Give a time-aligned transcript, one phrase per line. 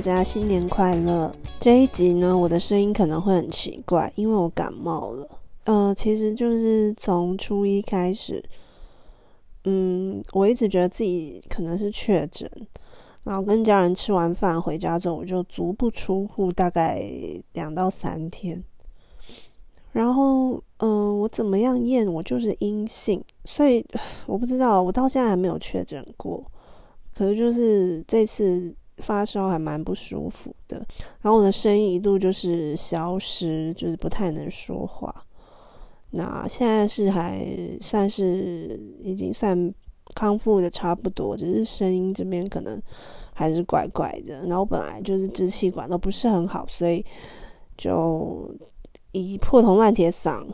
[0.00, 1.30] 大家新年快乐！
[1.60, 5.28] 这一集呢，我的声音可能会很奇怪，因为我感冒了。
[5.64, 8.42] 呃，其实就是从初一开始，
[9.64, 12.50] 嗯，我一直觉得自己可能是确诊，
[13.24, 17.04] 然后跟家人吃完饭回家之后，我就足不出户，大概
[17.52, 18.64] 两到三天。
[19.92, 23.84] 然后，嗯，我怎么样验，我就是阴性，所以
[24.24, 26.42] 我不知道，我到现在还没有确诊过。
[27.14, 30.76] 可是就是这次发烧还蛮不舒服的，
[31.22, 35.12] 然后我的声音一度就是消失，就是不太能说话。
[36.10, 37.46] 那现在是还
[37.80, 39.72] 算是已经算
[40.14, 42.80] 康复的差不多，只是声音这边可能
[43.32, 44.46] 还是怪怪的。
[44.46, 47.04] 然后本来就是支气管都不是很好，所以
[47.76, 48.54] 就。
[49.12, 50.46] 以破铜烂铁嗓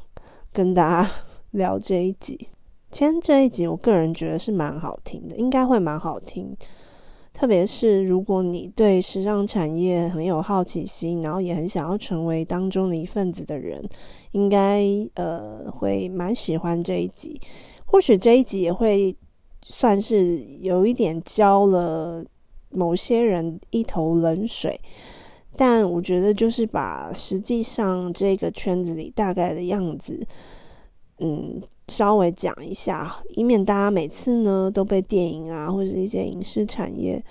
[0.50, 1.10] 跟大家
[1.52, 2.48] 聊这一集，
[2.90, 6.56] 其实这一集我个人觉得是蛮好听的，应该会蛮好听。
[7.38, 13.86] 特别是如果你对时尚产业很有好奇心，然后也很想要成为当中的一份子的人，
[14.32, 14.82] 应该
[15.16, 17.38] 呃会蛮喜欢这一集。
[17.84, 19.14] 或许这一集也会
[19.62, 22.24] 算是有一点浇了
[22.70, 24.80] 某些人一头冷水。
[25.54, 30.26] 但我觉得就是把实际上这个圈子里大概的样子，
[31.18, 37.22] 嗯，稍微讲一下，以免大家每次呢都被电影啊或者一些影视产业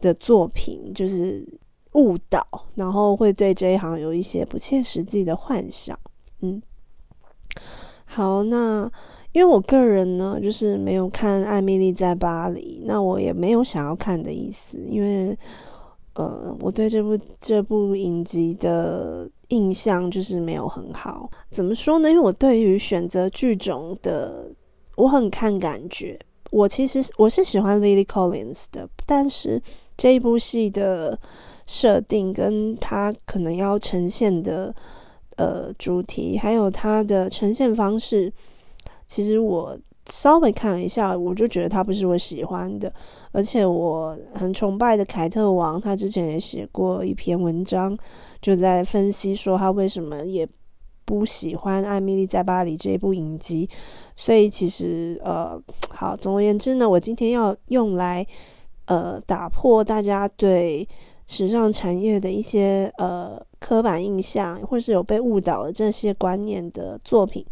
[0.00, 1.46] 的作品就是
[1.92, 5.98] 误导，然后会对这一行有一些不切实际的幻想。
[6.40, 6.60] 嗯，
[8.04, 8.90] 好，那
[9.32, 15.38] 因为我个人呢就是没有看《艾米丽在巴黎》，那我也没有想要看的意思，因为。
[16.14, 21.30] 呃，我对这部这部影集的印象就是没有很好。
[21.50, 22.08] 怎么说呢？
[22.08, 24.48] 因为我对于选择剧种的，
[24.96, 26.18] 我很看感觉。
[26.50, 29.60] 我其实我是喜欢 Lily Collins 的，但是
[29.96, 31.18] 这一部戏的
[31.66, 34.72] 设定跟他可能要呈现的
[35.34, 38.32] 呃主题，还有他的呈现方式，
[39.08, 39.76] 其实我
[40.10, 42.92] 稍微看了一下，我就觉得他不是我喜欢的。
[43.32, 47.96] 而且我很崇拜的凯特王，他之前也写过一篇文章，
[48.40, 50.46] 就在分析说他为什么也
[51.04, 53.68] 不喜欢《艾米丽在巴黎》这部影集。
[54.14, 55.60] 所以其实呃，
[55.90, 58.24] 好，总而言之呢，我今天要用来
[58.86, 60.86] 呃打破大家对
[61.26, 67.44] 时尚产业的一些呃刻板印象，或是有被误导的这些观念的作品，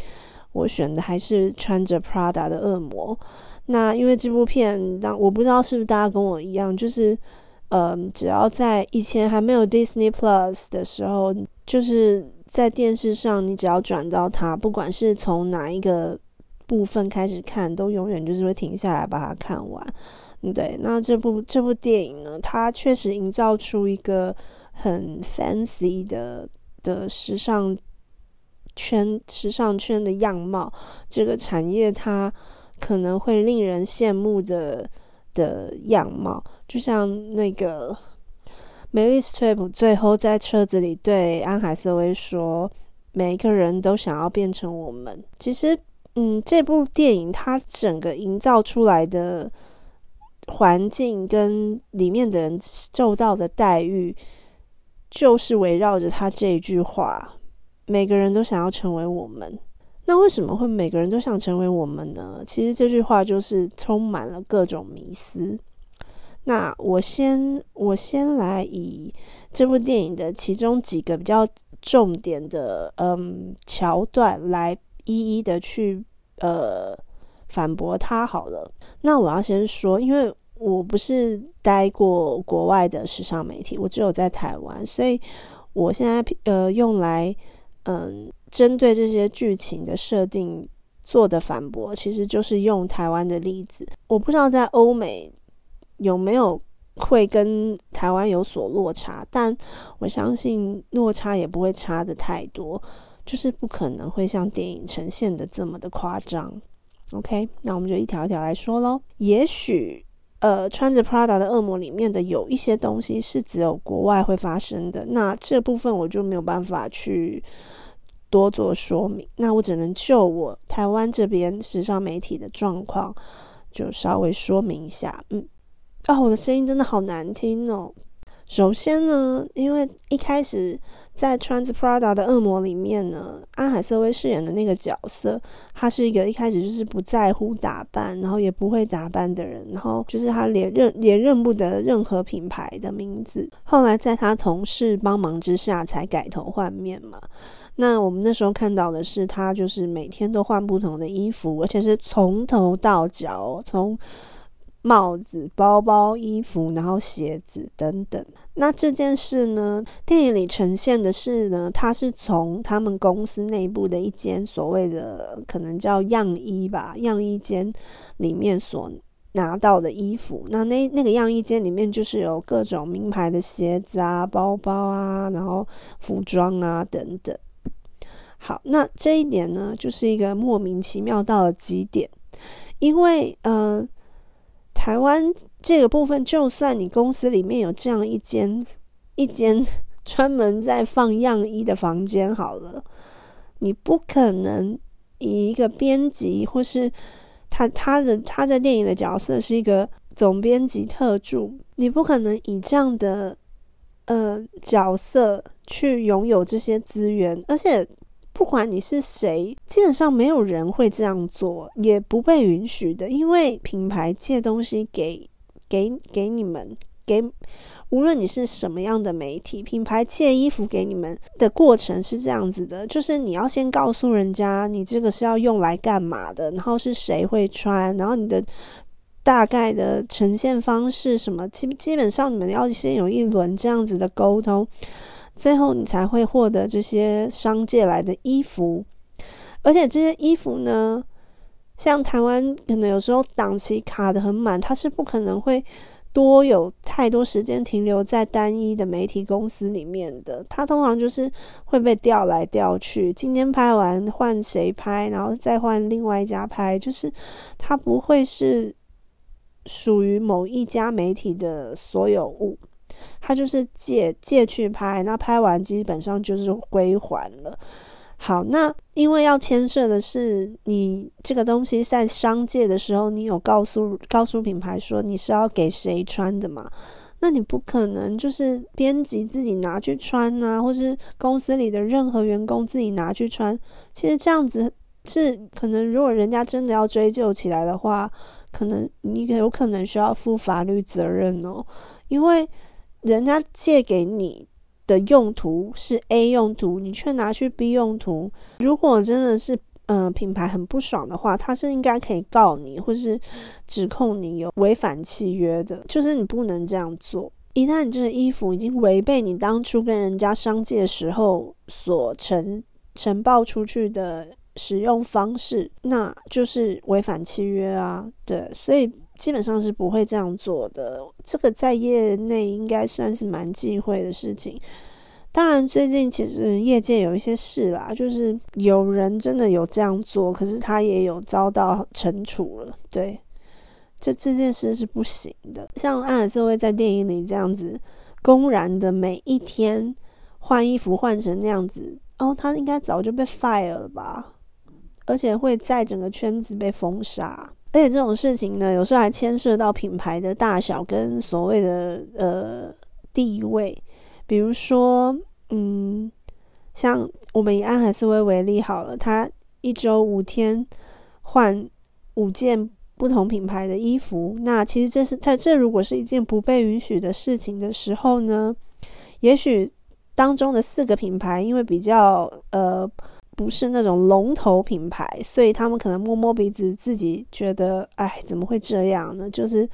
[0.53, 3.19] 我选的还是穿着 Prada 的恶魔。
[3.67, 7.17] 那因为这部片，当我不知道是不是大家跟我一样，就是，
[7.69, 16.19] 呃，只要在以前还没有 Disney Plus 的时候，就是在电视上，你只要转到它，不管是从哪一个
[16.67, 19.87] 部分开始看，都永远就是会停下来把它看完。
[20.53, 24.35] 对，那这部这部电影呢，它确实营造出一个
[24.73, 26.49] 很 fancy 的
[26.83, 27.77] 的时尚
[28.77, 30.73] 圈、时尚圈的样貌，
[31.09, 32.33] 这个产业它。
[32.81, 34.85] 可能会令人羡慕的
[35.35, 37.97] 的样貌，就像那个
[38.91, 42.69] 梅丽斯特普最后在车子里对安海瑟薇说
[43.15, 45.79] ：“每一个人都想要变成我们。”其实，
[46.17, 49.49] 嗯，这部电影它整个营造出来的
[50.49, 54.13] 环境跟里面的人受到的待遇，
[55.09, 57.35] 就是围绕着他这一句话
[57.93, 59.59] ：“每个人都想要成为我们。”
[60.07, 62.43] 那为什么会每个人都想成为我们呢？
[62.45, 65.57] 其实这句话就是充满了各种迷思。
[66.45, 69.15] 那我先我先来以
[69.53, 71.47] 这部电影的其中几个比较
[71.81, 76.05] 重点的嗯桥段来一一的去
[76.41, 76.99] 呃
[77.49, 78.69] 反驳他好了。
[79.03, 85.21] 那我要先说，因为我不是待过国外的时尚媒体，我只有在台湾，所以
[85.75, 87.35] 我现在呃用来
[87.85, 88.33] 嗯。
[88.53, 90.69] 针对这些剧情的设定
[91.03, 93.87] 做的反驳，其实就是用台湾的例子。
[94.09, 95.33] 我不知道在欧美
[95.97, 96.61] 有没有
[96.97, 99.57] 会跟台湾有所落差，但
[99.99, 102.81] 我相信落差也不会差的太多，
[103.25, 106.53] 就是不可能会像电影呈现的这么的夸张。
[107.13, 109.01] OK，那我们就一条一条来说喽。
[109.17, 110.05] 也许
[110.43, 117.43] 呃，穿着 Prada 的恶魔里面的有一些东西是只有国外会发生的，那这部分我就没有办法去。
[118.33, 123.15] 多做说明，那我只能就我台湾这边时尚媒体的状况，
[123.71, 125.23] 就稍微说明一下。
[125.29, 125.47] 嗯，
[126.07, 127.93] 啊，我的声音真的好难听哦。
[128.47, 130.79] 首先呢，因为一开始
[131.15, 135.41] 在《Trans Prada》的恶魔里面呢，安海瑟薇饰演的那个角色，
[135.75, 143.49] 他是一个一开始就是不在乎打扮，然后也不会打扮的人，然后就是他连认也认不得任何品牌的名字。
[143.65, 147.19] 后来在他同事帮忙之下，才改头换面嘛。
[147.77, 153.99] 那我们那时候看到的是，他就是每天都换不同的衣服，而且是从头到脚，从
[154.83, 158.25] 帽子、包包、衣服，然后鞋子等等。
[158.55, 167.73] 那这件事呢，电影里呈现的是呢，他是从他们公司内部的一间所谓的可能叫样衣吧，样衣间
[168.19, 168.91] 里面所
[169.33, 170.47] 拿到的衣服。
[170.51, 175.67] 那那那个样衣间里面就是有各种名牌的鞋子啊、包包啊，然后
[176.01, 177.35] 服装啊等等。
[178.37, 182.11] 好，那这一点呢，就是一个莫名其妙到了极点，
[182.81, 183.87] 因为呃，
[184.75, 188.67] 台湾这个部分，就算你公司里面有这样一间
[189.15, 189.65] 一间
[190.05, 192.83] 专门在放样衣的房间，好了，
[193.61, 194.79] 你不可能
[195.19, 196.91] 以一个编辑或是
[197.49, 203.37] 他他的他在电影的角色是一个总编辑特助，你不可能以这样的
[204.07, 207.87] 呃角色去拥有这些资源，而且。
[208.43, 213.09] 不管你是谁，基本上没有人会这样做，也不被允许的。
[213.09, 215.31] 因为品牌借东西给
[215.69, 217.23] 给给你们，给
[217.91, 228.43] 无论你是什么样的媒体，品牌借衣服给你们的过程是这样子的：，就是你要先告诉人家你这个是要用来干嘛的，然后是谁会穿，然后你的
[229.23, 234.67] 大概的呈现方式什么，基基本上你们要先有一轮这样子的沟通。
[235.43, 238.85] 最后，你才会获得这些商界来的衣服，
[239.63, 241.03] 而且这些衣服呢，
[241.77, 245.65] 像台湾可能有时候档期卡的很满，它是不可能会
[246.13, 250.47] 多有太多时间停留在单一的媒体公司里面的。
[250.49, 251.29] 它通常就是
[251.65, 257.13] 会被调来调去，今天拍完换谁拍，然后再换另外一家拍，就是
[257.59, 258.73] 它不会是
[259.67, 262.57] 属于某一家媒体的所有物。
[263.21, 267.59] 他就是借借去拍，那拍完基本上就是归还了。
[268.25, 276.65] 好，那因为要牵涉的是你这个东西在商界的时候，你有告诉告诉品牌说你是要给谁穿的嘛？
[277.19, 283.59] 那你不可能就是编辑自己拿去穿啊，或是公司里的任何员工自己拿去穿。
[283.93, 284.73] 其实这样子
[285.05, 288.09] 是可能，如果人家真的要追究起来的话，
[288.53, 291.67] 可能你有可能需要负法律责任哦，
[292.07, 292.49] 因为。
[293.03, 294.47] 人家借给你
[294.87, 298.31] 的用途是 A 用途，你却拿去 B 用途。
[298.59, 303.21] 如果真的是嗯品牌很不爽的话，他是应该可以告你，或是
[303.67, 305.85] 指控你有违反契约的。
[305.89, 307.33] 就是你不能这样做。
[307.55, 312.63] 一旦你这个衣服已经违背你当初跟人家商借时候所呈
[312.95, 318.09] 呈报出去的使用方式，那就是违反契约啊。
[318.25, 318.91] 对，所以。
[319.23, 324.61] 基本上是不会这样做的，这个在业内应该算是蛮忌讳的事情。
[325.31, 332.77] 当然，最近其实业界有一些事啦，就是有人真的有这样做，可是他也有遭到惩处了。
[332.91, 333.17] 对，
[334.01, 335.69] 这这件事是不行的。
[335.77, 337.81] 像安海瑟薇在电影里这样子，
[338.23, 339.95] 公然的每一天
[340.41, 344.33] 换衣服换成那样子，哦，他应该早就被 fire 了吧？
[345.07, 347.53] 而且会在整个圈子被封杀。
[347.73, 352.75] 而且这种事情呢，有时候还牵涉到品牌的大小跟所谓的呃
[353.15, 353.77] 地位。
[354.27, 355.17] 比如说，
[355.49, 356.13] 嗯，
[356.75, 359.29] 像我们以安海瑟薇为例好了，他
[359.63, 360.67] 一周五天
[361.23, 361.67] 换
[362.15, 368.55] 五件不同品牌的衣服，那其实这是他这如果是一件不被允许的事情的时候呢，
[369.21, 369.73] 也许
[370.15, 372.91] 当中的四个品牌因为比较呃。
[373.37, 379.29] 不是那种龙头品牌，所以他们可能摸摸鼻子，自己觉得，哎，怎么会这样呢？
[379.31, 379.69] 就是，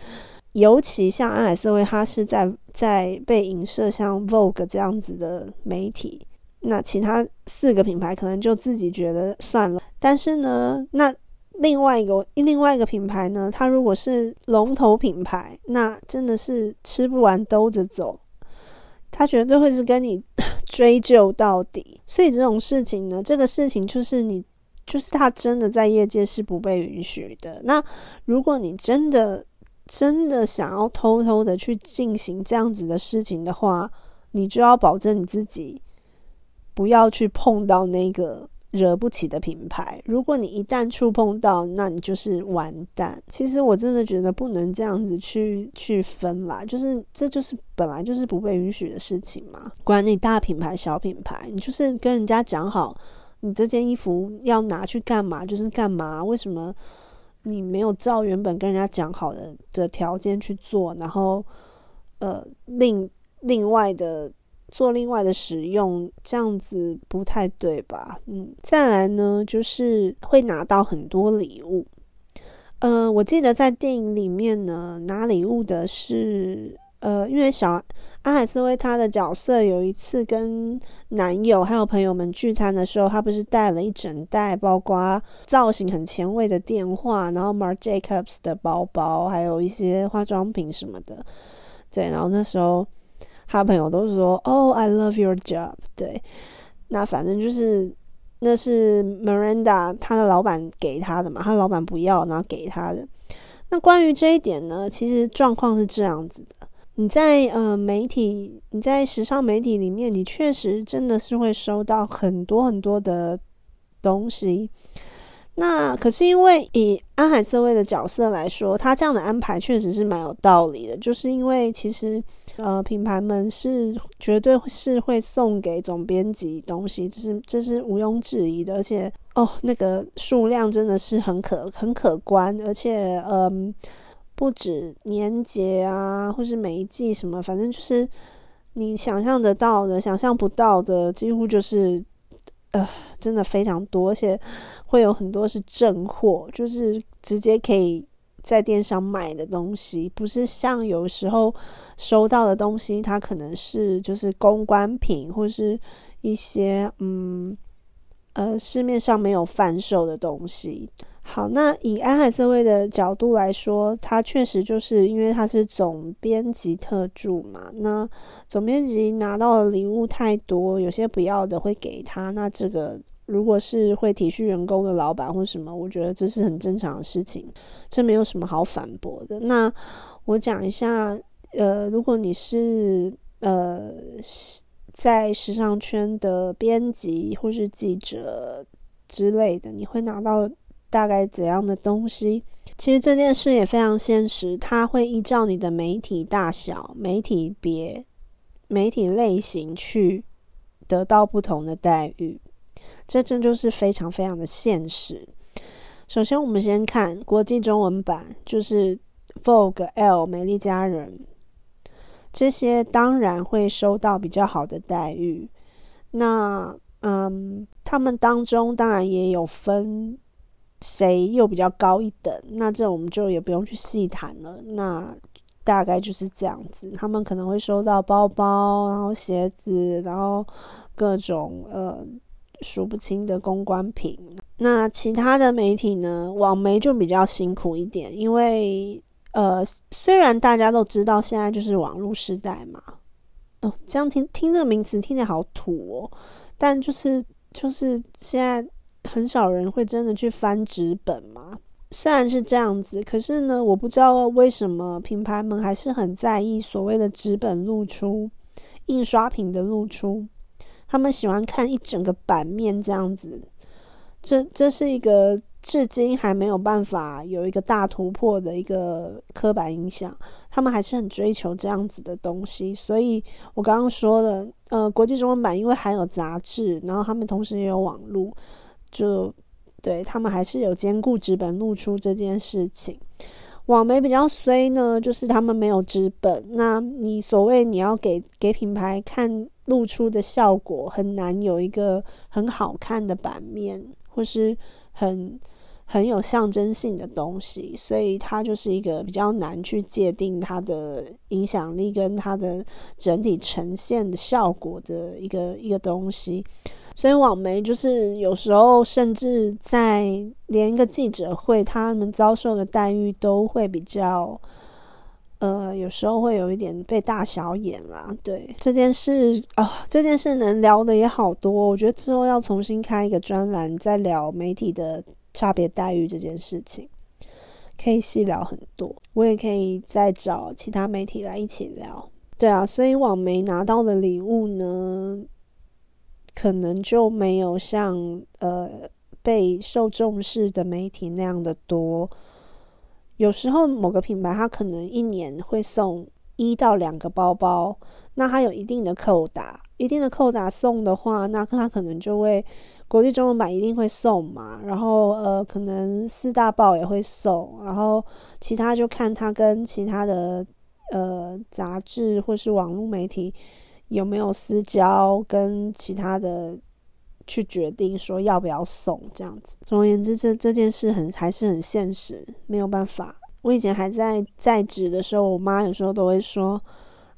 [0.52, 6.20] 尤其像安海瑟薇，他是在在被影射像 Vogue 这样子的媒体，
[6.60, 9.80] 那其他四个品牌可能就自己觉得算了。
[9.98, 11.12] 但是呢，那
[11.54, 18.18] 另外一个另外一个品牌呢，它如果是龙头品牌，那真的是吃不完兜着走。
[19.10, 20.22] 他绝对会是跟你
[20.66, 24.44] 追究到底，所以这种事情呢，这个事情就是你，
[24.86, 27.60] 就是他真的在业界是不被允许的。
[27.64, 27.82] 那
[28.26, 29.44] 如果你真的
[29.86, 33.90] 真的想要偷偷的去进行这样子的事情的话，
[34.32, 35.80] 你就要保证你自己
[36.74, 40.00] 不要去碰到那个惹不起的品牌。
[40.04, 43.22] 如果你一旦触碰到，那你就是完蛋。
[43.28, 49.72] 其实我真的觉得不能这样子去去分啦，就是这就是本来就是不被允许的事情嘛。
[49.84, 52.94] 管你大品牌小品牌，你就是跟人家讲好，
[53.40, 56.22] 你这件衣服要拿去干嘛就是干嘛。
[56.22, 56.74] 为什么
[57.44, 61.42] 你没有照原本跟人家讲好的的条件去做，然后
[62.18, 63.08] 呃另
[63.40, 64.30] 另外的。
[64.70, 68.18] 做另外的使用，这样子不太对吧？
[68.26, 71.86] 嗯，再来呢，就是会拿到很多礼物。
[72.80, 77.82] 呃，我记得在电影里面呢，拿礼物的是呃，因为小
[78.22, 91.24] 阿海瑟薇她的角色有一次跟男友还有朋友们聚餐的时候，她不是带了一整袋，包括造型很前卫的电话，然后 Marc Jacobs 的包包，还有一些化妆品什么的。
[91.90, 92.86] 对，然后那时候。
[93.50, 96.22] 他朋友都说：“Oh, I love your job。”对，
[96.88, 97.90] 那反正就是
[98.40, 103.08] 那是 Miranda 他的老板给他的嘛，他老板不要，然后给他的。
[103.70, 113.40] 那关于这一点呢，其实状况是这样子的：你在呃媒体，你在时尚媒体里面，你确实真的是会收到很多很多的
[114.02, 114.70] 东西。
[115.54, 122.22] 那可是因为以安海瑟薇的角色来说，他这样的安排确实是蛮有道理的，就是因为其实。
[122.58, 128.74] 呃，品牌们是绝对是会送给总编辑东西，这是这是毋庸置疑的。
[128.74, 133.72] 而且哦，那个数量真的是很可很可观，而且嗯，
[134.34, 138.08] 不止年节啊，或是每一季什么，反正就是
[138.72, 142.04] 你想象得到的、想象不到的，几乎就是
[142.72, 142.88] 呃，
[143.20, 144.38] 真的非常多，而且
[144.86, 148.04] 会有很多是正货，就是直接可以。
[148.48, 151.54] 在电商买的东西，不是像有时候
[151.98, 155.78] 收到的东西，它可能是就是公关品，或是
[156.22, 157.54] 一些嗯
[158.32, 160.88] 呃市面上没有贩售的东西。
[161.20, 168.08] 好，那以安海瑟薇的角度来说，他确实就是因为他是总编辑特助嘛，那
[168.48, 172.98] 总编辑拿到的礼物太多，有些不要的会给他，那这个。
[173.28, 177.46] 如果是会体恤员工的老板或什么，我觉得这是很正常的事情，
[177.90, 179.38] 这没有什么好反驳的。
[179.40, 179.70] 那
[180.24, 181.18] 我讲一下，
[181.52, 183.92] 呃，如果你是呃
[184.94, 188.64] 在时尚圈的编辑或是记者
[189.06, 190.50] 之类的，你会拿到
[190.88, 192.42] 大概怎样的东西？
[192.78, 198.04] 其实这件事也非常现实，它会依照你的媒体大小、媒体别、
[198.68, 200.24] 媒体类型去
[200.86, 202.40] 得到不同的待遇。
[203.08, 205.26] 这真就是非常非常的现实。
[206.06, 208.98] 首先，我们先看国际中文版，就是
[209.42, 211.18] Vogue、L、美丽佳人
[212.32, 215.50] 这些，当然会收到比较好的待遇。
[216.10, 220.18] 那，嗯，他们当中当然也有分
[220.82, 224.60] 谁又比较高一等，那这我们就也不用去细谈了。
[224.62, 225.16] 那
[225.64, 230.46] 大概就是这样子，他们可能会收到包包，然后鞋子，然后
[230.94, 232.06] 各种呃。
[232.62, 234.18] 数不清的公关品，
[234.58, 236.32] 那其他的媒体呢？
[236.32, 242.82] 网媒就比较辛苦一点，因为呃，虽然大家都知道现在就是网络时代嘛，
[243.60, 246.10] 哦，这样听听这个名词听起来好土哦，
[246.56, 248.66] 但就是就是现在
[249.08, 251.58] 很少人会真的去翻纸本嘛。
[251.90, 258.30] 虽然是这样子，可是呢，我不知道为什么品牌们还是很在意所谓的纸本露出、
[258.86, 260.26] 印刷品的露出。
[260.88, 263.42] 他们喜欢看一整个版面这样子，
[264.22, 270.16] 这这是一个至今还没有办法有一个大突破的一个刻板印象。
[270.50, 273.22] 他们还是很追求这样子的东西，所以
[273.54, 278.34] 我刚刚说的，呃，国际中文版因为还有杂志，然后他们同时也有网络，
[278.90, 279.32] 就
[279.82, 282.98] 对他们还是有兼顾纸本露出这件事情。
[283.66, 289.46] 网媒比较衰呢，就是他们没有纸本，那你所谓你要给给品牌看。
[289.68, 294.56] 露出的效果很难有一个很好看的版面，或是
[294.92, 295.38] 很
[295.84, 302.64] 很有象征性的东西，所以它就是一个比较难去界定它的影响力跟它的
[302.96, 306.44] 整体呈现的效果的一个一个东西。
[306.94, 310.04] 所以网媒就是有时候甚至在
[310.46, 314.40] 连一个记者会，他们遭受的待遇都会比较。
[315.40, 318.12] 呃，有时候会有一点被大小眼啦。
[318.24, 321.52] 对这件事啊，这件事能聊的也好多。
[321.52, 325.02] 我觉得之后要重新开一个专栏，再聊媒体的
[325.32, 326.88] 差别待遇这件事情，
[327.80, 328.92] 可以细聊很多。
[329.12, 332.10] 我也可以再找其他媒体来一起聊。
[332.36, 335.22] 对啊，所以网媒拿到的礼物呢，
[336.34, 338.68] 可能就没有像呃
[339.22, 342.10] 被受重视的媒体那样的多。
[343.18, 346.06] 有时候某个品牌它可能一年会送
[346.36, 347.76] 一到两个包包，
[348.14, 352.44] 那它有一定的扣打，一定的扣打送的话，那它可能就会
[352.86, 358.02] 国际中文版一定会送嘛，然后呃可能四大报也会送，然后
[358.40, 360.46] 其他就看它跟其他的
[360.92, 363.34] 呃杂志或是网络媒体
[363.88, 366.56] 有没有私交，跟其他的
[367.28, 369.56] 去决定说要不要送这样子。
[369.64, 373.14] 总而言之，这这件事很还是很现实，没有办法。
[373.42, 376.60] 我以前还在在职的时候，我妈有时候都会说：“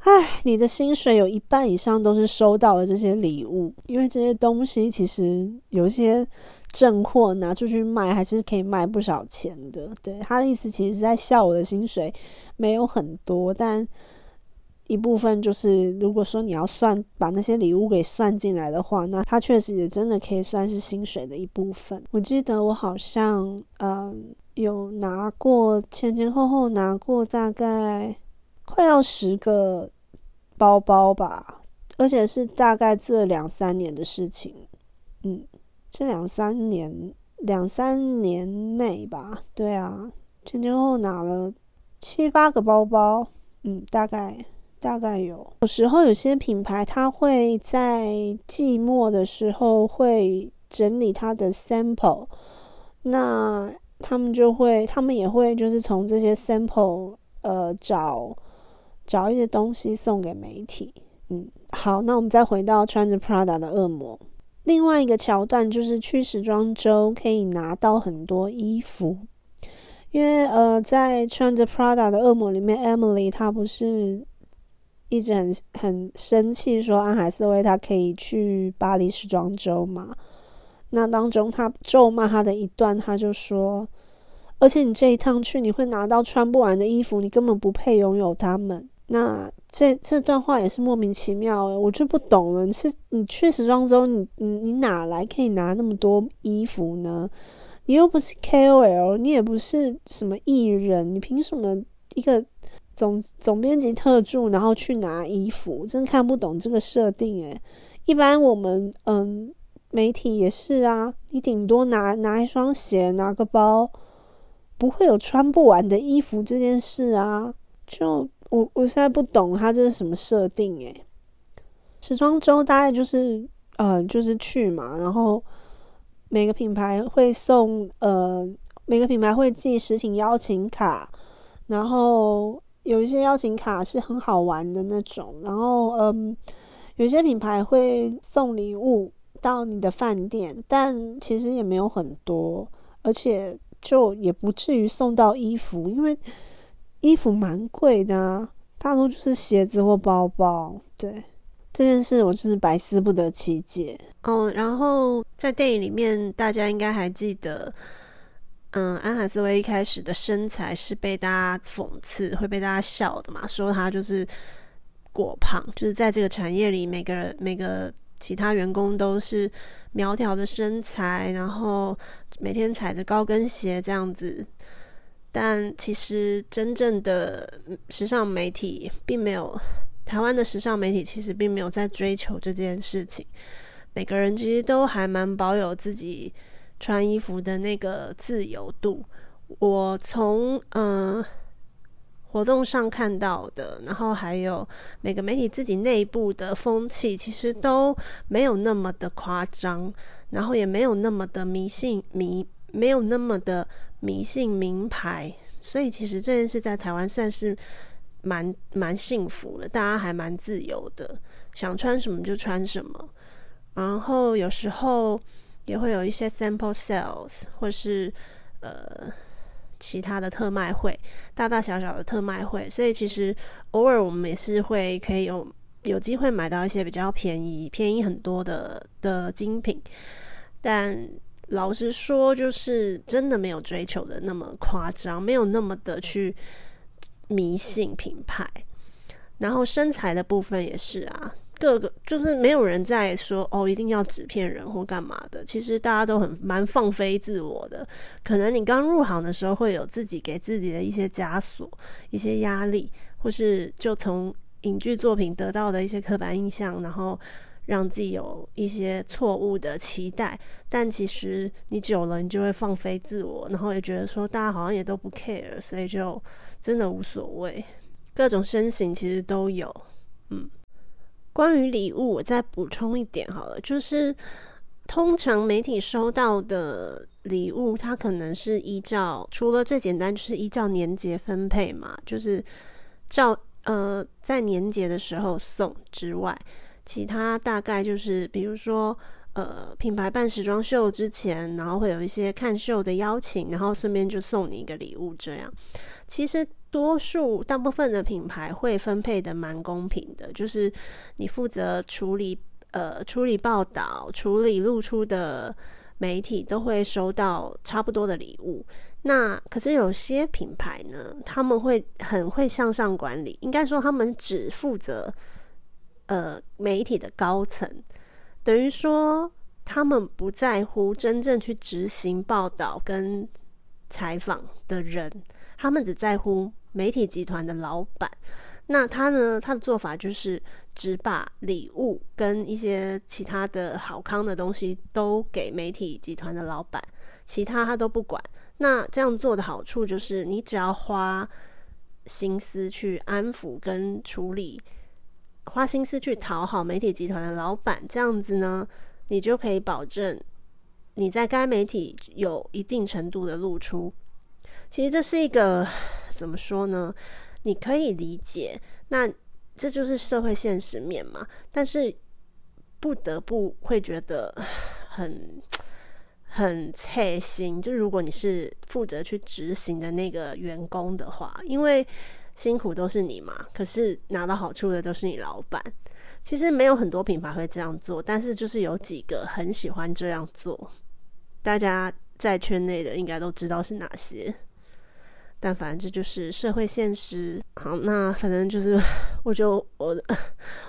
[0.05, 0.11] 哎，
[0.43, 6.27] 你的薪水有一半以上都是收到了这些礼物，因为这些东西其实有些
[6.73, 12.13] 正货拿出去卖，还是可以卖不少钱的。”对她的意思，其实是在笑我的薪水
[12.57, 13.87] 没有很多，但
[14.91, 22.03] 一部分就是，如果说你要算把那些礼物给算进来的话，那它确实也真的可以算是薪水的一部分。
[22.11, 24.35] 我记得我好像嗯。
[24.55, 28.15] 有拿过前前后后拿过大概
[28.67, 29.89] 快要十个
[30.59, 31.63] 包包吧，
[31.97, 34.53] 而且是大概这两三年的事情。
[35.23, 35.47] 嗯，
[35.89, 40.11] 这两三年两三年内吧，对啊，
[40.45, 41.51] 前前后后拿了
[42.01, 43.27] 七八个包包。
[43.63, 44.45] 嗯，大概
[44.81, 45.47] 大概有。
[45.61, 52.27] 有时候有些品牌它会在季末的时候会整理它的 sample，
[53.03, 53.73] 那。
[54.03, 58.35] 他们就会，他们也会，就是从这些 sample，呃，找
[59.05, 60.95] 找一些东西送给媒体。
[61.29, 64.19] 嗯，好，那我们再回到穿着 Prada 的恶魔。
[64.65, 69.19] 另外一个桥段就是去时装周可以拿到很多衣服，
[70.13, 74.25] 因为呃，在穿着 Prada 的恶魔里面，Emily 她不是
[75.11, 80.11] 一直很很生气，说安海瑟薇她可以去巴黎时装周嘛？
[80.93, 83.87] 那当中，他咒骂他的一段，他就说
[84.59, 92.67] ：“而且你这一趟去，你会拿到穿不完的衣服，你根本不配拥有他们。”那这这段话也是莫名其妙诶，我就不懂了。
[92.67, 97.31] 你是你去时装周，你你你哪来可以拿那么多衣服呢？
[97.87, 101.77] 你又不是 KOL，你也不是什么艺人，你凭什么
[102.15, 102.45] 一个
[103.01, 105.87] 总总编辑特助，然后去拿衣服？
[105.87, 107.59] 真看不懂这个设定诶。
[108.05, 109.55] 一般我们嗯。
[109.93, 113.91] 媒体也是啊，你顶多拿拿一双鞋，拿个包，
[114.79, 117.53] 不会有穿不完的衣服这件事啊。
[117.89, 121.05] 就我我现在不懂他这是什么设定诶。
[122.01, 123.45] 时装周大概就是
[123.79, 125.43] 呃就是去嘛，然后
[126.29, 128.49] 每个品牌会送呃
[128.87, 131.11] 每个品牌会寄实体邀请卡，
[131.67, 136.37] 然后有一些邀请卡是很好玩的那种，然后嗯
[136.97, 139.13] 有些品牌会送礼物。
[139.43, 142.69] 到你的饭店，但其实也没有很多，
[143.01, 146.15] 而且就也不至于送到衣服，因为
[147.01, 150.79] 衣服蛮贵的啊，大多就是鞋子或包包。
[150.99, 151.25] 对
[151.73, 153.99] 这件事，我真是百思不得其解。
[154.25, 157.73] 哦，然后在电影里面，大家应该还记得，
[158.71, 164.27] 嗯，安海瑟薇一开始的身材是被大家讽刺，会被大家笑的嘛，说她就是
[165.13, 167.93] 过胖，就是在这个产业里，每个人每个。
[168.23, 169.51] 其他员工都是
[169.93, 171.99] 苗条的身材，然后
[172.39, 174.45] 每天踩着高跟鞋这样子。
[175.33, 177.51] 但其实真正的
[177.89, 179.59] 时尚媒体并没有，
[180.05, 183.25] 台湾的时尚媒体其实并没有在追求这件事情。
[183.95, 186.31] 每个人其实都还蛮保有自己
[186.81, 189.05] 穿衣服的那个自由度。
[189.61, 191.25] 我从嗯。
[192.33, 194.65] 活动上看到的，然后还有
[195.01, 197.93] 每个媒体自己内部的风气，其实都
[198.29, 199.93] 没有那么的夸张，
[200.31, 203.67] 然后也没有那么的迷信迷，没有那么的
[203.99, 207.57] 迷信名牌，所以其实这件事在台湾算是
[208.23, 211.19] 蛮蛮幸福的，大家还蛮自由的，
[211.53, 213.09] 想穿什么就穿什么，
[213.75, 215.21] 然后有时候
[215.67, 218.13] 也会有一些 sample sales 或是
[218.61, 219.13] 呃。
[219.83, 221.01] 其他的特卖会，
[221.33, 223.35] 大大小小的特卖会，所以其实
[223.71, 225.51] 偶尔我们也是会可以有
[225.85, 229.81] 有机会买到一些比较便宜、便宜很多的的精品。
[230.61, 231.09] 但
[231.47, 236.37] 老实说，就是真的没有追求的那么夸张，没有那么的去
[237.29, 238.47] 迷信品牌。
[239.39, 241.35] 然后身材的部分也是啊。
[241.61, 245.45] 各个就是没有人在说哦，一定要纸片人或干嘛的。
[245.45, 247.87] 其实大家都很蛮放飞自我的。
[248.25, 251.71] 可能你刚入行的时候会有自己给自己的一些枷锁、
[252.09, 257.21] 一些压力，或是就从影剧作品得到的一些刻板印象，然后
[257.67, 266.21] 让自己有一些错误的期待，但其实你久了，你就会放飞自我，然后也觉得说大家好像也都不 care，所以就
[266.59, 267.63] 真的无所谓。
[268.15, 269.75] 各种身形其实都有。
[270.31, 270.49] 嗯，
[271.41, 274.15] 关于礼物，我再补充一点好了，就是
[274.87, 282.45] 通常媒体收到的礼物，它可能是依照除了最简单就是依照年节分配嘛，就是
[283.09, 286.39] 照呃在年节的时候送之外。
[286.85, 288.95] 其他大概就是，比如说，
[289.33, 295.51] 呃，品牌办时装秀之前，然后会有一些看秀的邀请，然后顺便就送你一个礼物，这样。
[296.11, 300.71] 其实多数大部分的品牌会分配的蛮公平的，就是
[301.17, 302.37] 你负责处理，
[302.73, 305.55] 呃，处理报道、处理露出的
[305.99, 308.67] 媒体都会收到差不多的礼物。
[309.03, 315.15] 那可是有些品牌呢，他们会很会向上管理，应该说他们只负责。
[316.11, 317.71] 呃，媒体的高层
[318.43, 319.31] 等于说，
[319.65, 323.29] 他们不在乎真正去执行报道跟
[323.89, 325.09] 采访的人，
[325.61, 328.11] 他们只在乎媒体集团的老板。
[328.69, 329.39] 那他呢？
[329.39, 330.43] 他的做法就是
[330.75, 336.83] 只把礼物跟一些其他的好康的东西都给媒体集团的老板，
[337.27, 338.23] 其他他都不管。
[338.57, 341.29] 那这样做的好处就是，你只要花
[342.07, 344.59] 心思去安抚跟处理。
[345.45, 348.67] 花心思去讨好媒体集团的老板，这样子呢，
[349.09, 350.19] 你就可以保证
[350.95, 353.93] 你在该媒体有一定程度的露出。
[354.71, 355.67] 其实这是一个
[356.15, 356.95] 怎么说呢？
[357.43, 359.11] 你可以理解，那
[359.57, 361.27] 这就是社会现实面嘛。
[361.51, 361.95] 但是
[362.79, 364.35] 不得不会觉得
[364.89, 365.43] 很
[366.25, 371.87] 很刺心，就如果你是负责去执行的那个员工的话，因为。
[372.37, 375.63] 辛苦都是你嘛，可是拿到好处的都是你老板。
[376.23, 380.71] 其实没有很多品牌会这样做，但是就是有几个很喜欢这样做。
[381.43, 384.35] 大家在圈内的应该都知道是哪些。
[385.41, 387.43] 但反正这就是社会现实。
[387.57, 388.79] 好，那反正就是，
[389.25, 390.05] 我就我的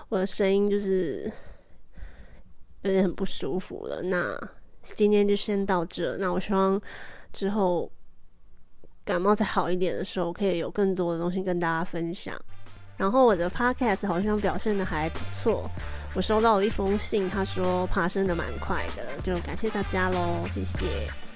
[0.10, 1.32] 我的声音就是
[2.82, 4.02] 有点很不舒服了。
[4.02, 4.36] 那
[4.82, 6.18] 今天就先到这。
[6.18, 6.82] 那我希望
[7.32, 7.92] 之后。
[9.04, 12.40] 感冒再好一点的时候，可以有更多的东西跟大家分享。
[12.98, 15.68] 然后我的 podcast 好像表现的还不错，
[16.16, 21.31] 我收到了一封信，他说爬升的蛮快的，就感谢大家喽，谢谢。